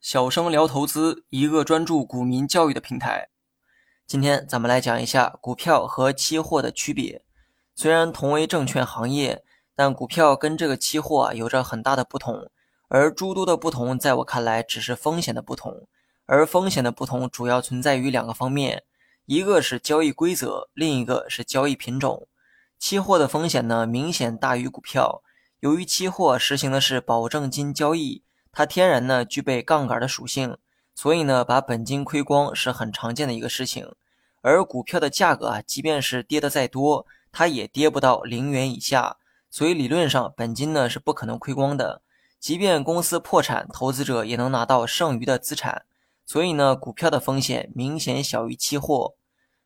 [0.00, 3.28] 小生聊投资，一个专注股民教育的平台。
[4.06, 7.24] 今天咱们来讲一下股票和期货的区别。
[7.74, 9.44] 虽然同为证券行业，
[9.74, 12.50] 但股票跟这个期货啊有着很大的不同。
[12.88, 15.86] 而诸多的不同，在我看来只是风险的不同。
[16.26, 18.82] 而风险的不同主要存在于两个方面，
[19.26, 22.26] 一个是交易规则，另一个是交易品种。
[22.78, 25.22] 期货的风险呢明显大于股票，
[25.60, 30.56] 由于期货实行的是保证金交易，它天然呢具备杠杆的属性。
[30.94, 33.94] 所以呢，把本金亏光是很常见的一个事情，
[34.42, 39.16] 而股票的价格啊，即便是跌得再多，它也跌不到零元以下，
[39.50, 42.02] 所以理论上本金呢是不可能亏光的。
[42.38, 45.84] 即便公司破产，投资者也能拿到剩余的资产。
[46.26, 49.14] 所以呢，股票的风险明显小于期货。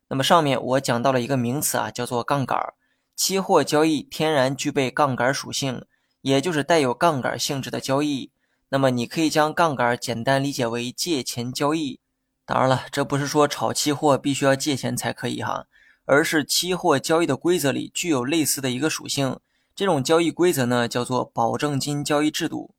[0.07, 2.73] 那么上面我讲到了一个名词啊，叫做杠杆。
[3.15, 5.85] 期货交易天然具备杠杆属性，
[6.21, 8.31] 也就是带有杠杆性质的交易。
[8.69, 11.99] 那么你可以将杠杆简单理解为借钱交易，
[12.45, 15.67] 当然了，这不是说炒期货必须要借钱才可以哈，
[16.05, 19.39] 而是期货交易的规则里具有类似的一个属性。
[19.75, 22.71] 这种交易规则呢叫做保证金交易制度。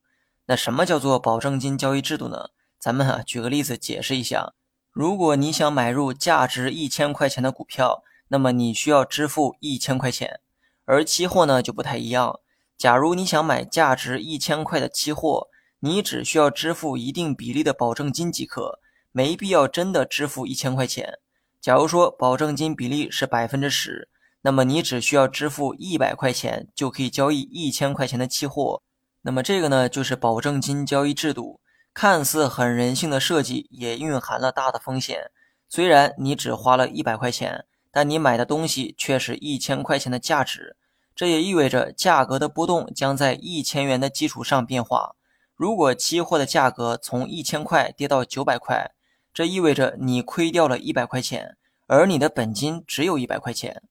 [0.45, 2.49] 那什么叫做保证金交易制度呢？
[2.79, 4.53] 咱们啊举个例子解释一下。
[4.91, 10.39] 如果你想买入价值一千块钱的股票，那么你需要支付一千块钱，
[10.85, 12.39] 而期货呢就不太一样。
[12.77, 15.47] 假如你想买价值一千块的期货，
[15.79, 18.79] 你只需要支付一定比例的保证金即可，
[19.11, 21.19] 没必要真的支付一千块钱。
[21.59, 24.09] 假如说保证金比例是百分之十，
[24.41, 28.81] 那么你只需要支付一百块钱就可以交易一千块钱的期货。
[29.23, 31.59] 那么这个呢，就是保证金交易制度，
[31.93, 35.31] 看似很人性的设计，也蕴含了大的风险。
[35.67, 40.75] 虽然你只花了一百块钱，但你买的东西却是一千块钱的价值。
[41.15, 45.15] 这也意味着价格的波动将在一千元的基础上变化。
[45.55, 48.91] 如果期货的价格从一千块跌到九百块，
[49.33, 51.57] 这意味着你亏掉了一百块钱，
[51.87, 53.81] 而你的本金只有一百块钱。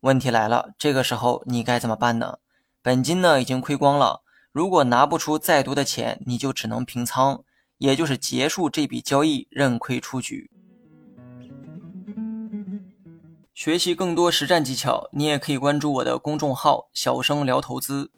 [0.00, 2.38] 问题来了，这个时候你该怎么办呢？
[2.82, 4.22] 本金呢已经亏光了，
[4.52, 7.42] 如果拿不出再多的钱，你就只能平仓，
[7.78, 10.52] 也就是结束这笔交易，认亏出局。
[13.56, 18.12] 学习更多实战技巧，你也可以关注我的公众号“小生聊投资”。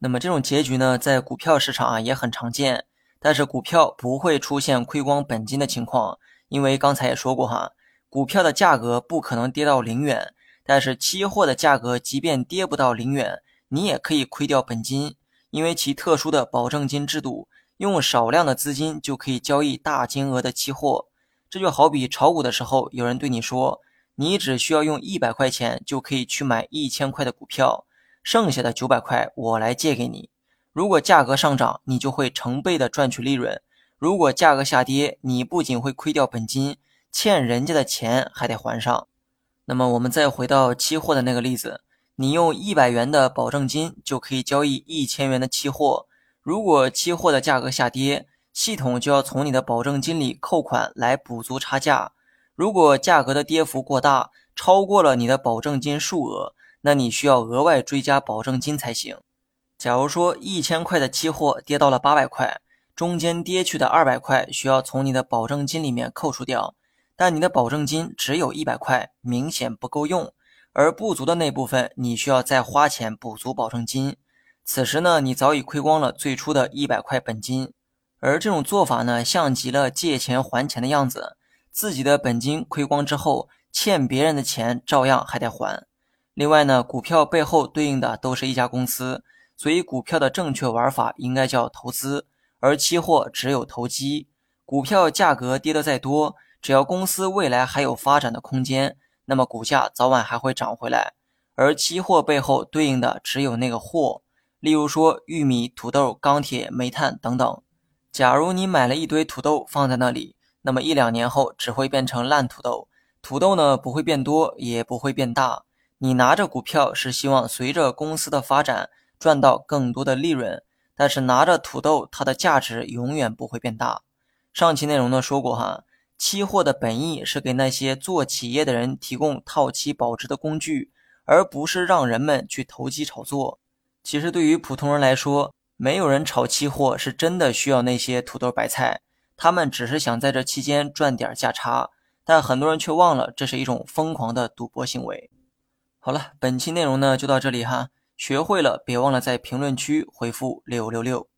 [0.00, 2.84] 那么这种结局呢，在股票市场啊也很常见，
[3.20, 7.70] 但是股票不会出现亏光本金的情况，因为刚才也说过哈，
[8.08, 10.34] 股票的价格不可能跌到零元，
[10.66, 15.14] 但是期货的价格即便跌不到零元，你也可以亏掉本金，
[15.50, 21.06] 因为其特殊的保证金制度，用少量的资金就可以交易大金额的期货。
[21.48, 23.80] 这就好比炒股的时候，有人对你说，
[24.16, 27.86] 你只需要用一百块钱就可以去买一千块的股票。
[28.22, 30.30] 剩下的九百块我来借给你，
[30.72, 33.56] 如果价格上涨，你就会成倍的赚取利润；
[33.98, 36.76] 如果价格下跌，你不仅会亏掉本金，
[37.10, 39.08] 欠人家的钱还得还上。
[39.64, 41.82] 那么我们再回到期货的那个例子，
[42.14, 46.06] 你用一百元的保证金就可以交易一千元的期货，
[46.40, 52.12] 如果期货的价格下跌，系统就要从你的保证金里扣款来补足差价。
[52.54, 56.54] 如果价格的跌幅过大，超过了你的保证金数额。
[56.84, 59.16] 那你需要额外追加保证金才行。
[59.78, 62.60] 假如说一千块的期货跌到了八百块，
[62.94, 66.74] 中间跌去的二百块需要从你的保证金里面扣除掉，
[67.16, 70.32] 但你的保证金只有一百块，明显不够用。
[70.72, 74.16] 而不足的那部分，你需要再花钱补足保证金。
[74.64, 77.72] 此时呢，你早已亏光了最初的一百块本金。
[78.20, 81.36] 而这种做法呢，像极了借钱还钱的样子，
[81.72, 85.86] 自己的本金亏光之后，欠别人的钱照样还得还。
[86.34, 89.24] 另外呢，股票背后对应的都是一家公司，
[89.56, 92.26] 所以股票的正确玩法应该叫投资，
[92.60, 94.28] 而期货只有投机。
[94.64, 101.14] 股票价格跌得再多，只要公司未来还有发展的空间，那么股价早晚还会涨回来。
[101.54, 104.22] 而期货背后对应的只有那个货，
[104.60, 107.62] 例如说玉米、土豆、钢铁、煤炭等等。
[108.10, 112.88] 假如你买了一堆土豆放在那里，那么一两年后只会变成烂土豆，
[113.20, 115.64] 土豆呢不会变多，也不会变大。
[115.98, 120.62] 你拿着股票是希望随着公司的发展赚到更多的利润，
[120.96, 124.02] 但是拿着土豆，它的价值永远不会变大。
[124.52, 125.84] 上期内容呢说过哈，
[126.18, 130.90] 期货的本意是给那些做企业的人提供套期保值的工具，
[131.24, 133.58] 而不是让人们去投机炒作。
[134.02, 139.00] 其实对于普通人来说，没有人炒期货是真的需要那些土豆白菜，
[139.36, 141.90] 他们只是想在这期间赚点价差，
[142.24, 145.30] 但很多人却忘了这是一种疯狂的赌博行为。
[145.98, 147.88] 好了，本期内容呢就到这里哈。
[148.16, 151.28] 学会了，别忘了在评论区回复六六六。